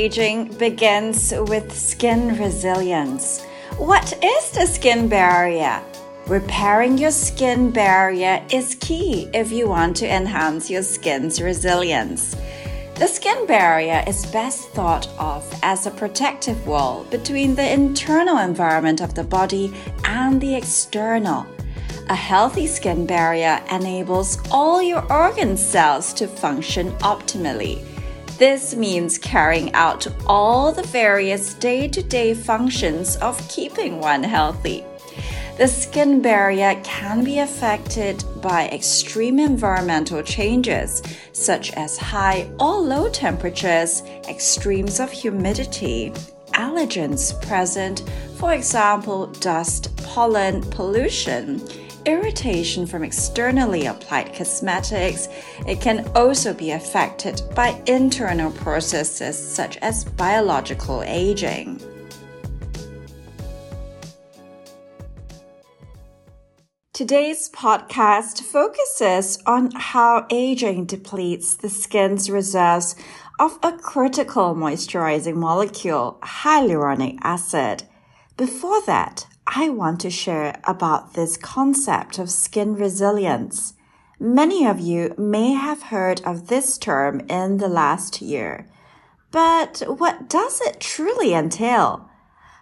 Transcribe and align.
aging 0.00 0.44
begins 0.56 1.34
with 1.52 1.70
skin 1.78 2.38
resilience. 2.38 3.42
What 3.76 4.08
is 4.24 4.50
the 4.50 4.64
skin 4.64 5.08
barrier? 5.08 5.82
Repairing 6.26 6.96
your 6.96 7.10
skin 7.10 7.70
barrier 7.70 8.42
is 8.50 8.76
key 8.76 9.28
if 9.34 9.52
you 9.52 9.68
want 9.68 9.94
to 9.98 10.08
enhance 10.08 10.70
your 10.70 10.82
skin's 10.82 11.42
resilience. 11.42 12.34
The 12.94 13.08
skin 13.08 13.46
barrier 13.46 14.02
is 14.06 14.24
best 14.24 14.70
thought 14.70 15.06
of 15.18 15.44
as 15.62 15.86
a 15.86 15.90
protective 15.90 16.66
wall 16.66 17.04
between 17.10 17.54
the 17.54 17.70
internal 17.70 18.38
environment 18.38 19.02
of 19.02 19.14
the 19.14 19.24
body 19.24 19.70
and 20.04 20.40
the 20.40 20.54
external. 20.54 21.44
A 22.08 22.14
healthy 22.14 22.66
skin 22.66 23.04
barrier 23.04 23.62
enables 23.70 24.38
all 24.50 24.80
your 24.82 25.04
organ 25.12 25.58
cells 25.58 26.14
to 26.14 26.26
function 26.26 26.90
optimally. 27.00 27.89
This 28.40 28.74
means 28.74 29.18
carrying 29.18 29.70
out 29.74 30.06
all 30.26 30.72
the 30.72 30.84
various 30.84 31.52
day 31.52 31.86
to 31.88 32.02
day 32.02 32.32
functions 32.32 33.16
of 33.16 33.36
keeping 33.50 34.00
one 34.00 34.22
healthy. 34.22 34.82
The 35.58 35.68
skin 35.68 36.22
barrier 36.22 36.80
can 36.82 37.22
be 37.22 37.40
affected 37.40 38.24
by 38.40 38.68
extreme 38.68 39.38
environmental 39.38 40.22
changes, 40.22 41.02
such 41.32 41.74
as 41.74 41.98
high 41.98 42.48
or 42.58 42.78
low 42.78 43.10
temperatures, 43.10 44.02
extremes 44.26 45.00
of 45.00 45.12
humidity, 45.12 46.10
allergens 46.54 47.38
present, 47.42 48.10
for 48.38 48.54
example, 48.54 49.26
dust, 49.26 49.94
pollen, 49.98 50.62
pollution, 50.70 51.60
irritation 52.06 52.86
from 52.86 53.04
externally 53.04 53.86
applied 53.86 54.34
cosmetics. 54.34 55.28
It 55.66 55.80
can 55.80 56.10
also 56.14 56.54
be 56.54 56.72
affected 56.72 57.42
by 57.54 57.80
internal 57.86 58.50
processes 58.50 59.38
such 59.38 59.76
as 59.78 60.04
biological 60.04 61.02
aging. 61.04 61.80
Today's 66.92 67.48
podcast 67.48 68.42
focuses 68.42 69.38
on 69.46 69.70
how 69.74 70.26
aging 70.28 70.84
depletes 70.84 71.56
the 71.56 71.70
skin's 71.70 72.28
reserves 72.28 72.94
of 73.38 73.58
a 73.62 73.72
critical 73.72 74.54
moisturizing 74.54 75.36
molecule, 75.36 76.18
hyaluronic 76.22 77.16
acid. 77.22 77.84
Before 78.36 78.82
that, 78.82 79.26
I 79.52 79.68
want 79.68 80.00
to 80.02 80.10
share 80.10 80.60
about 80.62 81.14
this 81.14 81.36
concept 81.36 82.20
of 82.20 82.30
skin 82.30 82.76
resilience. 82.76 83.74
Many 84.20 84.64
of 84.64 84.78
you 84.78 85.12
may 85.18 85.54
have 85.54 85.82
heard 85.82 86.20
of 86.24 86.46
this 86.46 86.78
term 86.78 87.18
in 87.28 87.56
the 87.56 87.66
last 87.68 88.22
year. 88.22 88.68
But 89.32 89.82
what 89.88 90.28
does 90.28 90.60
it 90.60 90.78
truly 90.78 91.34
entail? 91.34 92.08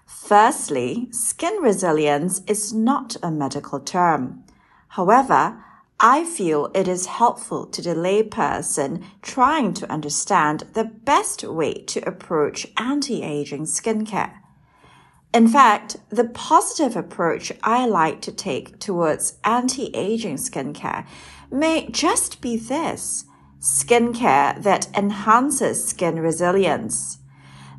Firstly, 0.06 1.08
skin 1.11 1.61
resilience 1.61 2.41
is 2.47 2.72
not 2.72 3.17
a 3.23 3.30
medical 3.30 3.80
term. 3.80 4.45
However, 4.89 5.62
I 6.00 6.25
feel 6.25 6.70
it 6.75 6.89
is 6.89 7.05
helpful 7.05 7.67
to 7.67 7.83
the 7.83 7.95
layperson 7.95 9.05
trying 9.20 9.75
to 9.75 9.92
understand 9.92 10.64
the 10.73 10.84
best 10.84 11.45
way 11.45 11.75
to 11.75 12.08
approach 12.08 12.67
anti-aging 12.78 13.67
skincare. 13.67 14.33
In 15.39 15.47
fact, 15.47 15.98
the 16.08 16.25
positive 16.25 16.97
approach 16.97 17.53
I 17.62 17.86
like 17.86 18.20
to 18.22 18.33
take 18.33 18.81
towards 18.81 19.39
anti-aging 19.45 20.34
skincare 20.34 21.06
may 21.48 21.89
just 21.92 22.40
be 22.40 22.57
this 22.57 23.24
skincare 23.61 24.61
that 24.61 24.89
enhances 24.96 25.86
skin 25.86 26.18
resilience. 26.18 27.18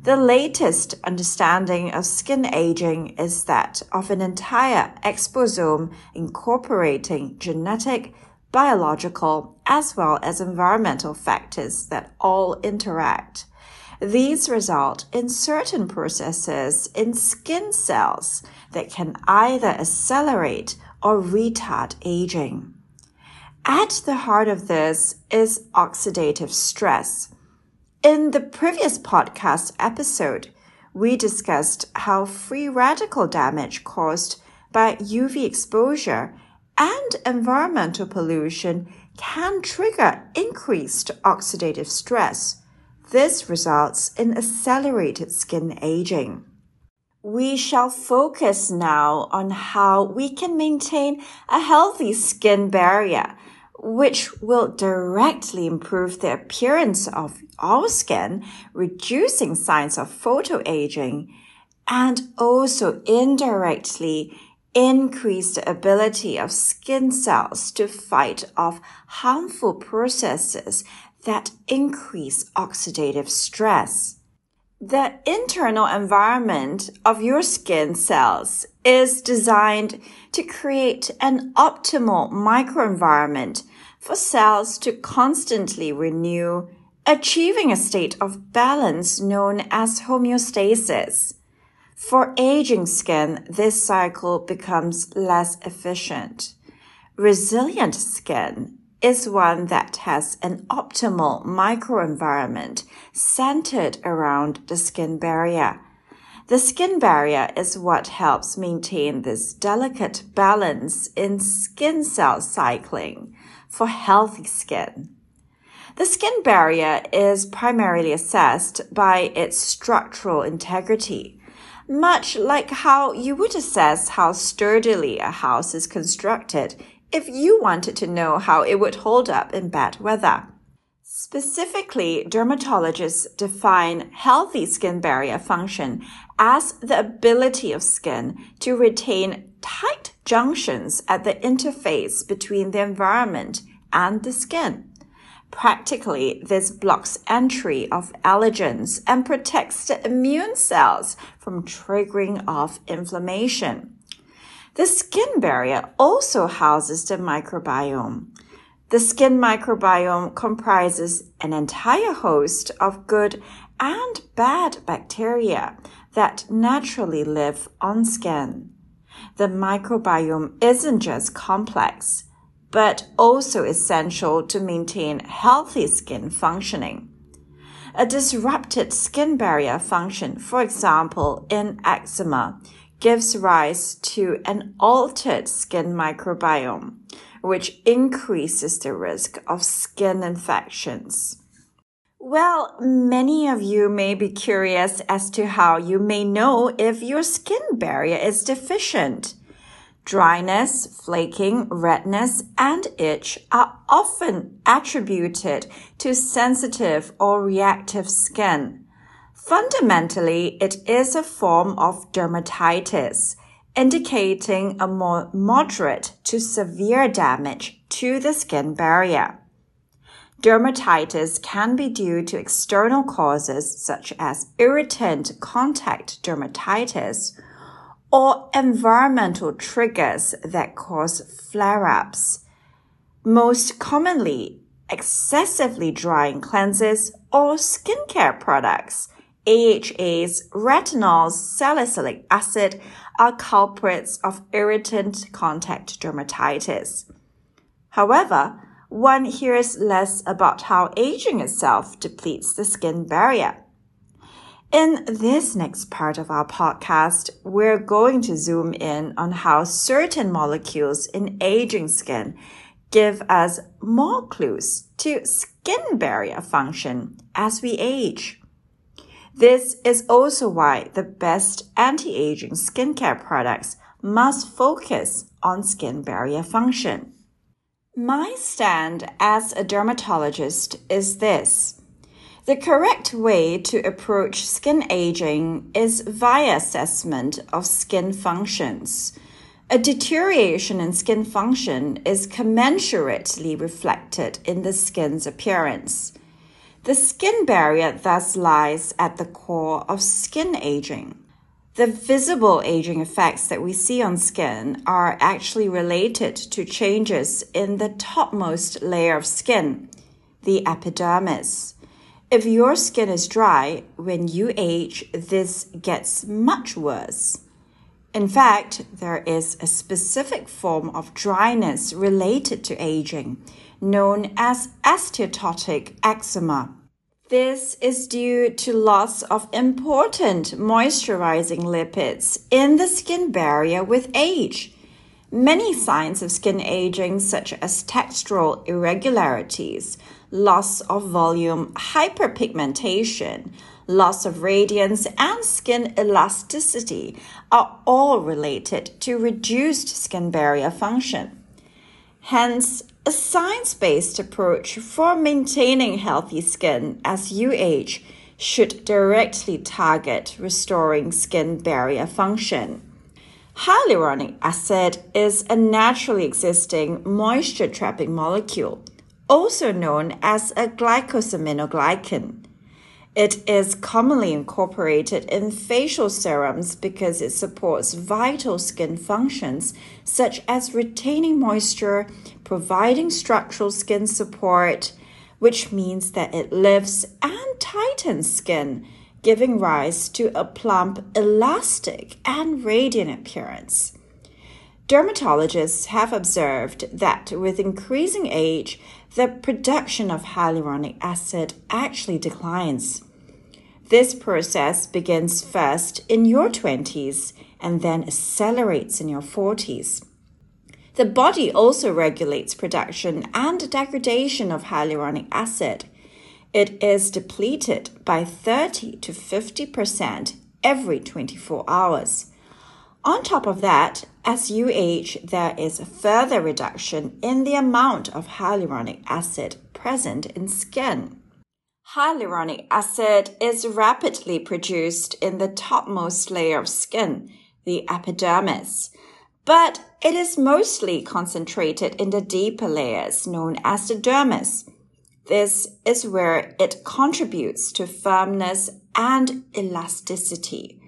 The 0.04 0.16
latest 0.16 0.94
understanding 1.04 1.92
of 1.92 2.06
skin 2.06 2.46
aging 2.46 3.10
is 3.18 3.44
that 3.44 3.82
of 3.92 4.10
an 4.10 4.22
entire 4.22 4.94
exposome 5.04 5.92
incorporating 6.14 7.38
genetic, 7.38 8.14
biological, 8.52 9.60
as 9.66 9.94
well 9.98 10.18
as 10.22 10.40
environmental 10.40 11.12
factors 11.12 11.88
that 11.88 12.14
all 12.22 12.58
interact. 12.62 13.44
These 14.00 14.48
result 14.48 15.04
in 15.12 15.28
certain 15.28 15.86
processes 15.86 16.88
in 16.94 17.14
skin 17.14 17.72
cells 17.72 18.42
that 18.72 18.90
can 18.90 19.14
either 19.28 19.68
accelerate 19.68 20.76
or 21.02 21.20
retard 21.20 21.96
aging. 22.02 22.74
At 23.64 24.02
the 24.06 24.16
heart 24.16 24.48
of 24.48 24.68
this 24.68 25.16
is 25.30 25.66
oxidative 25.74 26.50
stress 26.50 27.28
in 28.02 28.30
the 28.30 28.40
previous 28.40 28.98
podcast 28.98 29.74
episode, 29.78 30.48
we 30.94 31.18
discussed 31.18 31.84
how 31.94 32.24
free 32.24 32.66
radical 32.66 33.26
damage 33.26 33.84
caused 33.84 34.40
by 34.72 34.94
UV 34.94 35.44
exposure 35.44 36.34
and 36.78 37.16
environmental 37.26 38.06
pollution 38.06 38.90
can 39.18 39.60
trigger 39.60 40.22
increased 40.34 41.10
oxidative 41.24 41.88
stress. 41.88 42.62
This 43.10 43.50
results 43.50 44.12
in 44.16 44.36
accelerated 44.36 45.32
skin 45.32 45.78
aging. 45.82 46.44
We 47.22 47.56
shall 47.56 47.90
focus 47.90 48.70
now 48.70 49.28
on 49.32 49.50
how 49.50 50.04
we 50.04 50.30
can 50.30 50.56
maintain 50.56 51.20
a 51.48 51.58
healthy 51.58 52.12
skin 52.12 52.70
barrier 52.70 53.36
which 53.82 54.40
will 54.40 54.68
directly 54.68 55.66
improve 55.66 56.20
the 56.20 56.34
appearance 56.34 57.08
of 57.08 57.40
our 57.58 57.88
skin, 57.88 58.44
reducing 58.74 59.54
signs 59.54 59.98
of 59.98 60.08
photoaging, 60.08 61.28
and 61.88 62.28
also 62.38 63.02
indirectly 63.06 64.38
increase 64.74 65.54
the 65.54 65.68
ability 65.68 66.38
of 66.38 66.52
skin 66.52 67.10
cells 67.10 67.72
to 67.72 67.88
fight 67.88 68.44
off 68.56 68.80
harmful 69.06 69.74
processes 69.74 70.84
that 71.24 71.50
increase 71.68 72.50
oxidative 72.50 73.28
stress. 73.28 74.20
The 74.80 75.16
internal 75.26 75.86
environment 75.86 76.88
of 77.04 77.22
your 77.22 77.42
skin 77.42 77.94
cells 77.94 78.64
is 78.82 79.20
designed 79.20 80.00
to 80.32 80.42
create 80.42 81.10
an 81.20 81.52
optimal 81.52 82.32
microenvironment 82.32 83.64
for 83.98 84.16
cells 84.16 84.78
to 84.78 84.92
constantly 84.92 85.92
renew, 85.92 86.68
achieving 87.04 87.70
a 87.70 87.76
state 87.76 88.16
of 88.22 88.52
balance 88.52 89.20
known 89.20 89.66
as 89.70 90.02
homeostasis. 90.02 91.34
For 91.94 92.34
aging 92.38 92.86
skin, 92.86 93.46
this 93.50 93.84
cycle 93.84 94.38
becomes 94.38 95.14
less 95.14 95.58
efficient. 95.66 96.54
Resilient 97.16 97.94
skin 97.94 98.78
is 99.02 99.28
one 99.28 99.66
that 99.66 99.96
has 99.98 100.36
an 100.42 100.66
optimal 100.68 101.44
microenvironment 101.44 102.84
centered 103.12 103.98
around 104.04 104.60
the 104.66 104.76
skin 104.76 105.18
barrier. 105.18 105.80
The 106.48 106.58
skin 106.58 106.98
barrier 106.98 107.48
is 107.56 107.78
what 107.78 108.08
helps 108.08 108.58
maintain 108.58 109.22
this 109.22 109.54
delicate 109.54 110.24
balance 110.34 111.08
in 111.14 111.38
skin 111.38 112.04
cell 112.04 112.40
cycling 112.40 113.34
for 113.68 113.86
healthy 113.86 114.44
skin. 114.44 115.10
The 115.96 116.06
skin 116.06 116.42
barrier 116.42 117.02
is 117.12 117.46
primarily 117.46 118.12
assessed 118.12 118.92
by 118.92 119.32
its 119.34 119.58
structural 119.58 120.42
integrity, 120.42 121.40
much 121.88 122.36
like 122.36 122.70
how 122.70 123.12
you 123.12 123.36
would 123.36 123.54
assess 123.54 124.10
how 124.10 124.32
sturdily 124.32 125.18
a 125.18 125.30
house 125.30 125.74
is 125.74 125.86
constructed 125.86 126.74
if 127.12 127.28
you 127.28 127.60
wanted 127.60 127.96
to 127.96 128.06
know 128.06 128.38
how 128.38 128.62
it 128.62 128.76
would 128.76 128.96
hold 128.96 129.28
up 129.28 129.52
in 129.52 129.68
bad 129.68 129.98
weather. 130.00 130.46
Specifically, 131.02 132.24
dermatologists 132.28 133.36
define 133.36 134.10
healthy 134.12 134.64
skin 134.64 135.00
barrier 135.00 135.38
function 135.38 136.02
as 136.38 136.72
the 136.74 136.98
ability 136.98 137.72
of 137.72 137.82
skin 137.82 138.38
to 138.60 138.76
retain 138.76 139.52
tight 139.60 140.14
junctions 140.24 141.02
at 141.08 141.24
the 141.24 141.34
interface 141.34 142.26
between 142.26 142.70
the 142.70 142.80
environment 142.80 143.62
and 143.92 144.22
the 144.22 144.32
skin. 144.32 144.90
Practically, 145.50 146.42
this 146.46 146.70
blocks 146.70 147.18
entry 147.26 147.90
of 147.90 148.12
allergens 148.22 149.02
and 149.06 149.26
protects 149.26 149.88
the 149.88 150.04
immune 150.06 150.54
cells 150.54 151.16
from 151.38 151.64
triggering 151.64 152.44
off 152.46 152.78
inflammation. 152.86 153.96
The 154.80 154.86
skin 154.86 155.40
barrier 155.40 155.90
also 155.98 156.46
houses 156.46 157.04
the 157.04 157.18
microbiome. 157.18 158.28
The 158.88 158.98
skin 158.98 159.38
microbiome 159.38 160.34
comprises 160.34 161.24
an 161.42 161.52
entire 161.52 162.14
host 162.14 162.70
of 162.80 163.06
good 163.06 163.42
and 163.78 164.22
bad 164.36 164.78
bacteria 164.86 165.76
that 166.14 166.46
naturally 166.48 167.24
live 167.24 167.68
on 167.82 168.06
skin. 168.06 168.70
The 169.36 169.48
microbiome 169.48 170.54
isn't 170.64 171.00
just 171.00 171.34
complex, 171.34 172.24
but 172.70 173.06
also 173.18 173.64
essential 173.64 174.46
to 174.46 174.60
maintain 174.60 175.18
healthy 175.18 175.88
skin 175.88 176.30
functioning. 176.30 177.10
A 177.94 178.06
disrupted 178.06 178.94
skin 178.94 179.36
barrier 179.36 179.78
function, 179.78 180.38
for 180.38 180.62
example, 180.62 181.46
in 181.50 181.80
eczema, 181.84 182.62
gives 183.00 183.36
rise 183.36 183.94
to 183.96 184.40
an 184.44 184.74
altered 184.78 185.48
skin 185.48 185.94
microbiome, 185.94 186.96
which 187.40 187.80
increases 187.84 188.78
the 188.78 188.94
risk 188.94 189.38
of 189.46 189.64
skin 189.64 190.22
infections. 190.22 191.36
Well, 192.18 192.76
many 192.80 193.48
of 193.48 193.62
you 193.62 193.88
may 193.88 194.14
be 194.14 194.28
curious 194.28 195.00
as 195.08 195.30
to 195.30 195.46
how 195.46 195.78
you 195.78 195.98
may 195.98 196.22
know 196.22 196.74
if 196.78 197.02
your 197.02 197.22
skin 197.22 197.62
barrier 197.72 198.18
is 198.18 198.44
deficient. 198.44 199.34
Dryness, 200.04 200.86
flaking, 200.86 201.68
redness, 201.70 202.42
and 202.58 202.86
itch 202.98 203.38
are 203.50 203.78
often 203.88 204.60
attributed 204.66 205.66
to 205.98 206.14
sensitive 206.14 207.12
or 207.18 207.42
reactive 207.42 208.10
skin. 208.10 208.84
Fundamentally, 209.50 210.56
it 210.60 210.76
is 210.88 211.16
a 211.16 211.24
form 211.24 211.76
of 211.76 212.12
dermatitis, 212.12 213.34
indicating 213.74 214.76
a 214.80 214.86
more 214.86 215.28
moderate 215.32 216.12
to 216.22 216.38
severe 216.38 217.08
damage 217.08 217.82
to 217.88 218.20
the 218.20 218.32
skin 218.32 218.74
barrier. 218.74 219.40
Dermatitis 220.40 221.42
can 221.42 221.74
be 221.74 221.88
due 221.88 222.22
to 222.26 222.38
external 222.38 223.02
causes 223.02 223.76
such 223.84 224.12
as 224.20 224.46
irritant 224.58 225.32
contact 225.40 226.22
dermatitis 226.22 227.32
or 228.12 228.48
environmental 228.54 229.52
triggers 229.52 230.32
that 230.44 230.76
cause 230.76 231.22
flare-ups. 231.50 232.44
Most 233.24 233.80
commonly, 233.80 234.60
excessively 234.88 235.90
drying 235.90 236.40
cleanses 236.40 237.10
or 237.32 237.56
skincare 237.56 238.38
products, 238.38 239.08
AHAs, 239.50 240.48
retinols, 240.50 241.32
salicylic 241.32 242.24
acid 242.30 242.80
are 243.18 243.34
culprits 243.34 244.18
of 244.18 244.42
irritant 244.52 245.26
contact 245.32 246.00
dermatitis. 246.00 247.10
However, 247.88 248.60
one 248.88 249.24
hears 249.24 249.76
less 249.76 250.22
about 250.24 250.62
how 250.62 250.92
aging 250.96 251.40
itself 251.40 251.98
depletes 251.98 252.54
the 252.54 252.64
skin 252.64 253.06
barrier. 253.08 253.64
In 254.70 255.04
this 255.04 255.56
next 255.56 255.90
part 255.90 256.16
of 256.16 256.30
our 256.30 256.46
podcast, 256.46 257.30
we're 257.42 257.78
going 257.78 258.22
to 258.22 258.36
zoom 258.36 258.72
in 258.74 259.14
on 259.16 259.32
how 259.32 259.64
certain 259.64 260.30
molecules 260.30 261.06
in 261.06 261.36
aging 261.40 261.88
skin 261.88 262.38
give 262.92 263.20
us 263.28 263.58
more 263.82 264.28
clues 264.28 264.88
to 264.98 265.24
skin 265.24 265.98
barrier 265.98 266.40
function 266.40 267.16
as 267.34 267.62
we 267.62 267.72
age. 267.72 268.39
This 269.34 269.76
is 269.84 270.04
also 270.08 270.48
why 270.48 270.90
the 270.94 271.02
best 271.02 271.70
anti-aging 271.76 272.52
skincare 272.52 273.22
products 273.22 273.76
must 274.02 274.48
focus 274.48 275.30
on 275.42 275.62
skin 275.62 276.02
barrier 276.02 276.42
function. 276.42 277.12
My 277.96 278.34
stand 278.36 279.10
as 279.18 279.52
a 279.52 279.64
dermatologist 279.64 280.76
is 280.88 281.18
this. 281.18 281.80
The 282.46 282.56
correct 282.56 283.12
way 283.12 283.58
to 283.58 283.86
approach 283.86 284.46
skin 284.46 284.84
aging 284.90 285.70
is 285.74 286.00
via 286.00 286.56
assessment 286.56 287.38
of 287.52 287.66
skin 287.66 288.12
functions. 288.12 289.18
A 289.68 289.78
deterioration 289.78 290.80
in 290.80 290.92
skin 290.92 291.24
function 291.24 291.98
is 292.04 292.26
commensurately 292.26 293.60
reflected 293.60 294.40
in 294.44 294.62
the 294.62 294.72
skin's 294.72 295.26
appearance. 295.26 296.12
The 296.84 296.94
skin 296.94 297.44
barrier 297.44 297.92
thus 297.92 298.36
lies 298.36 298.94
at 298.98 299.18
the 299.18 299.26
core 299.26 299.84
of 299.86 300.00
skin 300.00 300.56
aging. 300.56 301.14
The 301.74 301.86
visible 301.86 302.62
aging 302.64 303.02
effects 303.02 303.48
that 303.48 303.60
we 303.60 303.74
see 303.74 304.00
on 304.02 304.16
skin 304.16 304.82
are 304.86 305.18
actually 305.20 305.68
related 305.68 306.34
to 306.36 306.64
changes 306.64 307.44
in 307.52 307.76
the 307.76 307.90
topmost 307.90 308.80
layer 308.82 309.16
of 309.16 309.26
skin, 309.26 309.90
the 310.42 310.66
epidermis. 310.66 311.74
If 312.30 312.46
your 312.46 312.76
skin 312.76 313.10
is 313.10 313.28
dry, 313.28 313.84
when 313.96 314.26
you 314.26 314.52
age, 314.56 315.10
this 315.12 315.64
gets 315.82 316.24
much 316.24 316.78
worse. 316.78 317.40
In 318.14 318.26
fact, 318.26 318.86
there 318.92 319.22
is 319.26 319.56
a 319.60 319.66
specific 319.66 320.48
form 320.48 320.90
of 320.90 321.12
dryness 321.12 321.92
related 321.92 322.64
to 322.64 322.82
aging, 322.82 323.36
known 323.80 324.32
as 324.36 324.68
asteatotic 324.84 325.96
eczema. 326.02 326.74
This 327.30 327.76
is 327.80 328.08
due 328.08 328.50
to 328.50 328.72
loss 328.72 329.22
of 329.22 329.48
important 329.52 330.48
moisturizing 330.58 331.60
lipids 331.60 332.42
in 332.50 332.76
the 332.76 332.88
skin 332.88 333.30
barrier 333.30 333.84
with 333.84 334.10
age. 334.14 334.74
Many 335.30 335.72
signs 335.72 336.22
of 336.22 336.32
skin 336.32 336.60
aging, 336.60 337.20
such 337.20 337.52
as 337.52 337.84
textural 337.84 338.66
irregularities, 338.66 339.96
loss 340.32 340.80
of 340.80 341.08
volume, 341.08 341.72
hyperpigmentation, 341.74 343.52
loss 343.86 344.26
of 344.26 344.42
radiance, 344.42 345.06
and 345.16 345.44
skin 345.44 345.94
elasticity, 345.96 347.16
are 347.52 347.78
all 347.86 348.18
related 348.18 349.00
to 349.02 349.18
reduced 349.18 349.88
skin 349.88 350.32
barrier 350.32 350.70
function. 350.72 351.39
Hence, 352.22 352.82
a 353.06 353.12
science 353.12 353.74
based 353.74 354.18
approach 354.18 354.78
for 354.78 355.16
maintaining 355.16 355.98
healthy 355.98 356.40
skin 356.40 357.00
as 357.04 357.32
you 357.32 357.50
age 357.52 358.04
should 358.36 358.84
directly 358.84 359.58
target 359.58 360.36
restoring 360.38 361.12
skin 361.12 361.58
barrier 361.58 362.06
function. 362.06 362.82
Hyaluronic 363.56 364.36
acid 364.40 364.98
is 365.12 365.44
a 365.50 365.56
naturally 365.56 366.24
existing 366.24 367.02
moisture 367.04 367.68
trapping 367.68 368.14
molecule, 368.14 368.82
also 369.28 369.72
known 369.72 370.18
as 370.22 370.52
a 370.52 370.68
glycosaminoglycan. 370.68 372.39
It 373.20 373.46
is 373.46 373.74
commonly 373.74 374.32
incorporated 374.32 375.26
in 375.26 375.50
facial 375.50 376.08
serums 376.08 376.74
because 376.74 377.20
it 377.20 377.32
supports 377.32 377.92
vital 377.92 378.58
skin 378.58 378.96
functions 378.96 379.74
such 380.04 380.40
as 380.48 380.72
retaining 380.72 381.38
moisture, 381.38 382.06
providing 382.44 383.10
structural 383.10 383.70
skin 383.70 384.06
support, 384.06 384.92
which 385.38 385.70
means 385.70 386.12
that 386.12 386.34
it 386.34 386.50
lifts 386.50 387.04
and 387.20 387.60
tightens 387.60 388.34
skin, 388.34 388.86
giving 389.20 389.58
rise 389.58 390.08
to 390.08 390.32
a 390.34 390.46
plump, 390.46 391.04
elastic, 391.14 392.16
and 392.24 392.64
radiant 392.64 393.10
appearance. 393.10 393.98
Dermatologists 394.88 395.84
have 395.88 396.14
observed 396.14 396.86
that 396.90 397.32
with 397.32 397.60
increasing 397.60 398.28
age, 398.28 398.80
the 399.14 399.28
production 399.28 400.10
of 400.10 400.22
hyaluronic 400.22 400.96
acid 401.02 401.52
actually 401.68 402.16
declines. 402.16 403.04
This 403.90 404.14
process 404.14 404.86
begins 404.86 405.42
first 405.42 406.00
in 406.08 406.24
your 406.24 406.48
20s 406.48 407.32
and 407.60 407.82
then 407.82 408.04
accelerates 408.04 409.00
in 409.00 409.08
your 409.08 409.20
40s. 409.20 410.04
The 410.94 411.04
body 411.04 411.52
also 411.52 411.92
regulates 411.92 412.54
production 412.54 413.26
and 413.34 413.68
degradation 413.68 414.52
of 414.52 414.64
hyaluronic 414.64 415.26
acid. 415.32 415.86
It 416.52 416.80
is 416.80 417.10
depleted 417.10 417.90
by 418.04 418.24
30 418.24 418.98
to 418.98 419.12
50% 419.12 420.36
every 420.62 421.00
24 421.00 421.64
hours. 421.66 422.26
On 423.04 423.24
top 423.24 423.46
of 423.46 423.60
that, 423.60 424.04
as 424.24 424.52
you 424.52 424.68
age, 424.70 425.18
there 425.24 425.54
is 425.58 425.80
a 425.80 425.86
further 425.86 426.40
reduction 426.40 427.18
in 427.22 427.42
the 427.42 427.54
amount 427.54 428.08
of 428.14 428.28
hyaluronic 428.38 429.02
acid 429.08 429.56
present 429.72 430.26
in 430.26 430.46
skin. 430.46 431.19
Hyaluronic 431.94 432.68
acid 432.70 433.30
is 433.40 433.66
rapidly 433.66 434.38
produced 434.38 435.14
in 435.14 435.38
the 435.38 435.48
topmost 435.48 436.30
layer 436.30 436.60
of 436.60 436.68
skin, 436.68 437.32
the 437.64 437.84
epidermis, 437.90 438.90
but 439.44 439.80
it 440.00 440.14
is 440.14 440.38
mostly 440.38 441.02
concentrated 441.02 441.96
in 441.96 442.10
the 442.10 442.20
deeper 442.20 442.68
layers 442.68 443.26
known 443.26 443.56
as 443.64 443.88
the 443.88 443.96
dermis. 443.96 444.70
This 445.26 445.66
is 445.84 446.06
where 446.06 446.54
it 446.60 446.84
contributes 446.84 447.72
to 447.72 447.88
firmness 447.88 448.70
and 448.94 449.42
elasticity. 449.58 450.80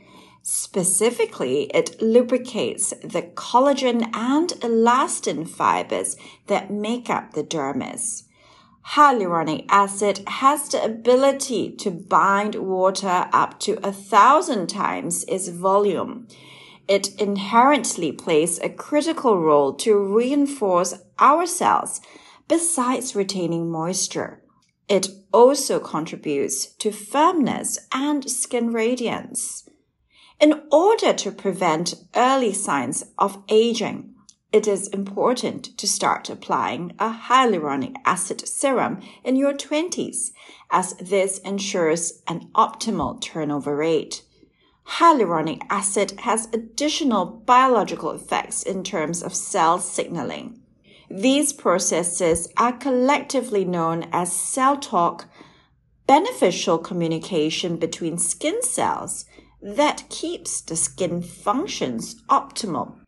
Specifically, 0.43 1.65
it 1.75 2.01
lubricates 2.01 2.91
the 3.03 3.23
collagen 3.23 4.09
and 4.15 4.51
elastin 4.61 5.49
fibers 5.49 6.17
that 6.47 6.71
make 6.71 7.11
up 7.11 7.33
the 7.33 7.43
dermis. 7.43 8.23
Hyaluronic 8.85 9.65
acid 9.69 10.23
has 10.27 10.69
the 10.69 10.85
ability 10.85 11.71
to 11.77 11.91
bind 11.91 12.57
water 12.57 13.29
up 13.33 13.59
to 13.61 13.79
a 13.87 13.93
thousand 13.93 14.67
times 14.67 15.25
its 15.25 15.49
volume. 15.49 16.27
It 16.89 17.15
inherently 17.21 18.13
plays 18.13 18.59
a 18.59 18.69
critical 18.69 19.41
role 19.41 19.73
to 19.75 19.97
reinforce 19.97 20.95
our 21.19 21.47
cells 21.47 22.01
besides 22.49 23.15
retaining 23.15 23.71
moisture. 23.71 24.43
It 24.89 25.09
also 25.33 25.79
contributes 25.79 26.67
to 26.67 26.91
firmness 26.91 27.79
and 27.93 28.29
skin 28.29 28.73
radiance. 28.73 29.69
In 30.41 30.65
order 30.73 31.13
to 31.15 31.31
prevent 31.31 31.95
early 32.17 32.53
signs 32.53 33.05
of 33.17 33.43
aging, 33.49 34.12
it 34.53 34.69
is 34.69 34.89
important 34.89 35.77
to 35.79 35.89
start 35.89 36.29
applying 36.29 36.93
a 36.99 37.11
hyaluronic 37.11 37.97
acid 38.05 38.47
serum 38.47 39.01
in 39.25 39.37
your 39.37 39.55
20s, 39.55 40.31
as 40.71 40.95
this 40.95 41.39
ensures 41.39 42.23
an 42.29 42.49
optimal 42.55 43.21
turnover 43.21 43.75
rate. 43.75 44.23
Hyaluronic 44.87 45.63
acid 45.71 46.13
has 46.21 46.49
additional 46.53 47.25
biological 47.25 48.11
effects 48.11 48.63
in 48.63 48.85
terms 48.85 49.23
of 49.23 49.35
cell 49.35 49.79
signaling. 49.79 50.61
These 51.09 51.53
processes 51.53 52.49
are 52.57 52.73
collectively 52.73 53.65
known 53.65 54.09
as 54.13 54.33
cell 54.33 54.77
talk, 54.77 55.27
beneficial 56.07 56.79
communication 56.79 57.77
between 57.77 58.19
skin 58.19 58.63
cells 58.63 59.25
that 59.63 60.05
keeps 60.11 60.61
the 60.61 60.77
skin 60.77 61.23
functions 61.23 62.17
optimal. 62.29 63.02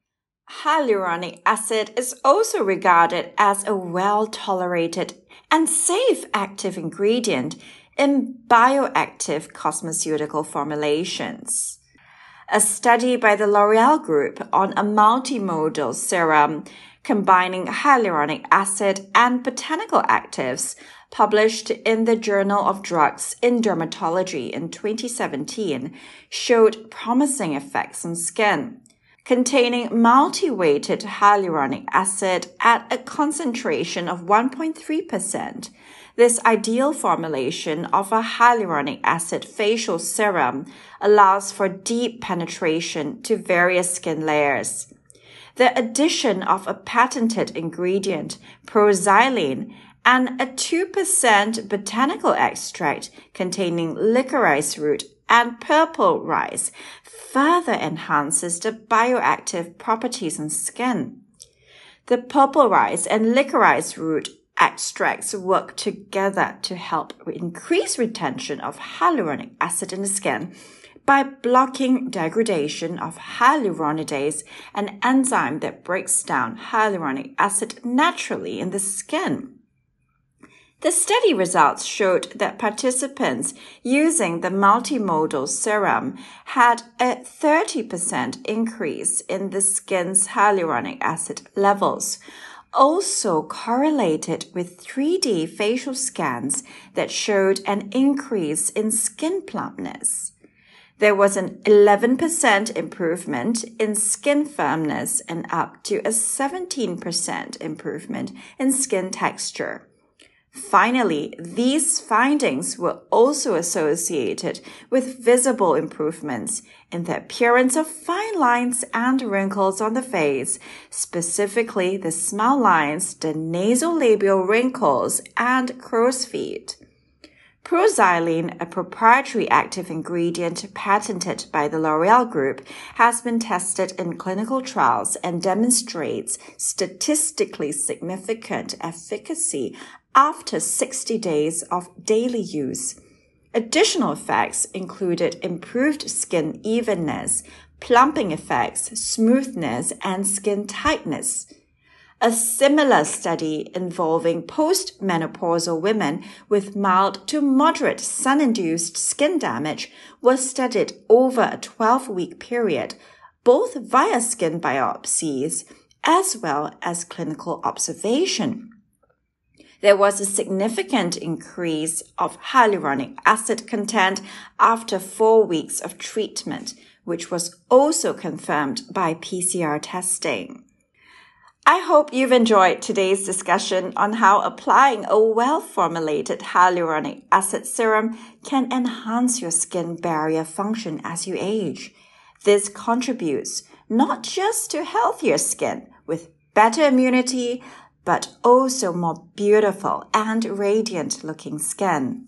Hyaluronic 0.51 1.41
acid 1.47 1.93
is 1.97 2.15
also 2.25 2.63
regarded 2.63 3.33
as 3.39 3.67
a 3.67 3.75
well 3.75 4.27
tolerated 4.27 5.15
and 5.51 5.69
safe 5.69 6.25
active 6.35 6.77
ingredient 6.77 7.57
in 7.97 8.35
bioactive 8.47 9.53
cosmeceutical 9.53 10.45
formulations. 10.45 11.79
A 12.51 12.61
study 12.61 13.17
by 13.17 13.37
the 13.37 13.47
L'Oreal 13.47 14.03
Group 14.03 14.47
on 14.53 14.73
a 14.73 14.83
multimodal 14.83 15.95
serum 15.95 16.65
combining 17.03 17.67
hyaluronic 17.67 18.45
acid 18.51 19.09
and 19.15 19.43
botanical 19.43 20.03
actives 20.03 20.77
published 21.11 21.71
in 21.71 22.05
the 22.05 22.17
Journal 22.17 22.67
of 22.67 22.83
Drugs 22.83 23.37
in 23.41 23.63
Dermatology 23.63 24.51
in 24.51 24.69
2017 24.69 25.95
showed 26.29 26.91
promising 26.91 27.55
effects 27.55 28.05
on 28.05 28.17
skin 28.17 28.81
containing 29.25 30.03
multi-weighted 30.03 31.01
hyaluronic 31.01 31.85
acid 31.91 32.49
at 32.61 32.87
a 32.93 32.99
concentration 32.99 34.09
of 34.09 34.23
1.3%. 34.23 35.71
This 36.17 36.45
ideal 36.45 36.93
formulation 36.93 37.87
of 37.87 38.13
a 38.13 38.23
hyaluronic 38.23 39.01
acid 39.03 39.45
facial 39.45 39.99
serum 39.99 40.67
allows 41.01 41.51
for 41.51 41.69
deep 41.69 42.21
penetration 42.21 43.23
to 43.23 43.37
various 43.37 43.95
skin 43.95 44.25
layers. 44.25 44.93
The 45.57 45.77
addition 45.79 46.43
of 46.43 46.67
a 46.67 46.75
patented 46.75 47.57
ingredient, 47.57 48.39
Pro-Xylane, 48.67 49.75
and 50.05 50.41
a 50.41 50.47
2% 50.47 51.69
botanical 51.69 52.33
extract 52.33 53.11
containing 53.33 53.95
licorice 53.95 54.77
root 54.77 55.05
and 55.35 55.61
purple 55.61 56.23
rice 56.23 56.71
further 57.03 57.73
enhances 57.73 58.61
the 58.61 58.71
bioactive 58.71 59.77
properties 59.79 60.39
in 60.39 60.49
skin. 60.49 61.23
The 62.07 62.19
purple 62.19 62.69
rice 62.69 63.05
and 63.05 63.35
licorice 63.35 63.99
root 63.99 64.29
extracts 64.61 65.35
work 65.35 65.75
together 65.75 66.57
to 66.63 66.77
help 66.77 67.15
increase 67.27 67.99
retention 67.99 68.61
of 68.61 68.79
hyaluronic 68.79 69.57
acid 69.61 69.93
in 69.93 70.03
the 70.03 70.09
skin 70.09 70.55
by 71.05 71.25
blocking 71.25 72.11
degradation 72.11 73.01
of 73.01 73.19
hyaluronidase, 73.19 74.45
an 74.73 75.01
enzyme 75.03 75.59
that 75.59 75.83
breaks 75.83 76.23
down 76.23 76.57
hyaluronic 76.57 77.35
acid 77.39 77.85
naturally 77.85 78.61
in 78.61 78.71
the 78.71 78.79
skin. 78.79 79.54
The 80.85 80.93
study 80.93 81.33
results 81.33 81.87
showed 81.87 82.33
that 82.35 82.59
participants 82.59 83.55
using 83.83 84.43
the 84.43 84.51
multimodal 84.51 85.49
serum 85.49 86.19
had 86.45 86.83
a 87.01 87.17
30% 87.25 88.45
increase 88.47 89.23
in 89.23 89.49
the 89.49 89.63
skin's 89.63 90.29
hyaluronic 90.29 90.99
acid 91.01 91.49
levels, 91.57 92.19
also 92.75 93.41
correlated 93.45 94.45
with 94.53 94.79
3D 94.79 95.49
facial 95.49 95.95
scans 95.95 96.63
that 96.93 97.11
showed 97.11 97.63
an 97.65 97.89
increase 97.93 98.69
in 98.69 98.91
skin 98.91 99.41
plumpness. 99.41 100.33
There 100.99 101.15
was 101.15 101.39
an 101.39 101.61
11% 101.65 102.77
improvement 102.77 103.65
in 103.81 103.95
skin 103.95 104.45
firmness 104.45 105.21
and 105.31 105.47
up 105.49 105.83
to 105.85 106.01
a 106.01 106.11
17% 106.11 107.61
improvement 107.63 108.33
in 108.59 108.71
skin 108.71 109.11
texture. 109.11 109.89
Finally, 110.55 111.35
these 111.37 111.99
findings 111.99 112.79
were 112.79 113.01
also 113.11 113.57
associated 113.57 114.61
with 114.89 115.19
visible 115.19 115.75
improvements 115.75 116.63
in 116.93 117.03
the 117.05 117.17
appearance 117.17 117.75
of 117.75 117.89
fine 117.89 118.39
lines 118.39 118.85
and 118.95 119.21
wrinkles 119.23 119.81
on 119.81 119.95
the 119.95 120.03
face, 120.03 120.61
specifically 120.91 121.97
the 121.97 122.13
smile 122.13 122.61
lines, 122.61 123.15
the 123.15 123.35
nasolabial 123.35 124.47
wrinkles, 124.47 125.21
and 125.37 125.77
crow's 125.81 126.25
feet. 126.25 126.77
Pro-Xylane, 127.65 128.61
a 128.61 128.67
proprietary 128.67 129.51
active 129.51 129.91
ingredient 129.91 130.73
patented 130.75 131.47
by 131.51 131.67
the 131.67 131.81
L'Oreal 131.81 132.31
Group, 132.31 132.65
has 132.97 133.23
been 133.23 133.41
tested 133.41 133.93
in 133.99 134.19
clinical 134.19 134.61
trials 134.61 135.17
and 135.17 135.43
demonstrates 135.43 136.39
statistically 136.59 137.73
significant 137.73 138.77
efficacy 138.81 139.77
after 140.15 140.61
60 140.61 141.19
days 141.19 141.63
of 141.65 141.89
daily 142.05 142.41
use. 142.41 143.01
Additional 143.53 144.13
effects 144.13 144.65
included 144.67 145.37
improved 145.43 146.11
skin 146.11 146.61
evenness, 146.65 147.43
plumping 147.81 148.33
effects, 148.33 148.99
smoothness, 148.99 149.93
and 150.03 150.27
skin 150.27 150.67
tightness. 150.67 151.53
A 152.21 152.33
similar 152.33 153.05
study 153.05 153.71
involving 153.75 154.43
postmenopausal 154.43 155.81
women 155.81 156.25
with 156.49 156.75
mild 156.75 157.29
to 157.29 157.41
moderate 157.41 158.01
sun-induced 158.01 158.97
skin 158.97 159.39
damage 159.39 159.91
was 160.23 160.49
studied 160.49 160.95
over 161.09 161.43
a 161.43 161.59
12-week 161.59 162.41
period, 162.41 162.95
both 163.43 163.75
via 163.75 164.21
skin 164.21 164.61
biopsies 164.61 165.65
as 166.03 166.37
well 166.37 166.73
as 166.83 167.05
clinical 167.05 167.61
observation 167.65 168.71
there 169.85 169.95
was 169.95 170.19
a 170.19 170.25
significant 170.25 171.15
increase 171.15 172.03
of 172.17 172.41
hyaluronic 172.41 173.15
acid 173.27 173.67
content 173.67 174.23
after 174.59 174.99
four 174.99 175.45
weeks 175.45 175.79
of 175.79 175.99
treatment, 175.99 176.73
which 177.05 177.31
was 177.31 177.57
also 177.71 178.15
confirmed 178.15 178.81
by 178.91 179.13
PCR 179.13 179.79
testing. 179.83 180.65
I 181.67 181.81
hope 181.81 182.15
you've 182.15 182.33
enjoyed 182.33 182.81
today's 182.81 183.27
discussion 183.27 183.93
on 183.95 184.15
how 184.15 184.41
applying 184.41 185.05
a 185.05 185.19
well-formulated 185.23 186.41
hyaluronic 186.41 187.25
acid 187.31 187.67
serum 187.67 188.17
can 188.43 188.73
enhance 188.73 189.43
your 189.43 189.51
skin 189.51 189.97
barrier 189.97 190.45
function 190.45 191.03
as 191.05 191.27
you 191.27 191.37
age. 191.39 191.93
This 192.45 192.71
contributes 192.71 193.65
not 193.91 194.23
just 194.23 194.71
to 194.71 194.83
healthier 194.83 195.37
skin 195.37 195.91
with 196.07 196.31
better 196.55 196.87
immunity, 196.87 197.63
but 198.05 198.29
also 198.43 198.93
more 198.93 199.25
beautiful 199.35 200.09
and 200.13 200.45
radiant 200.45 201.25
looking 201.25 201.59
skin. 201.59 202.27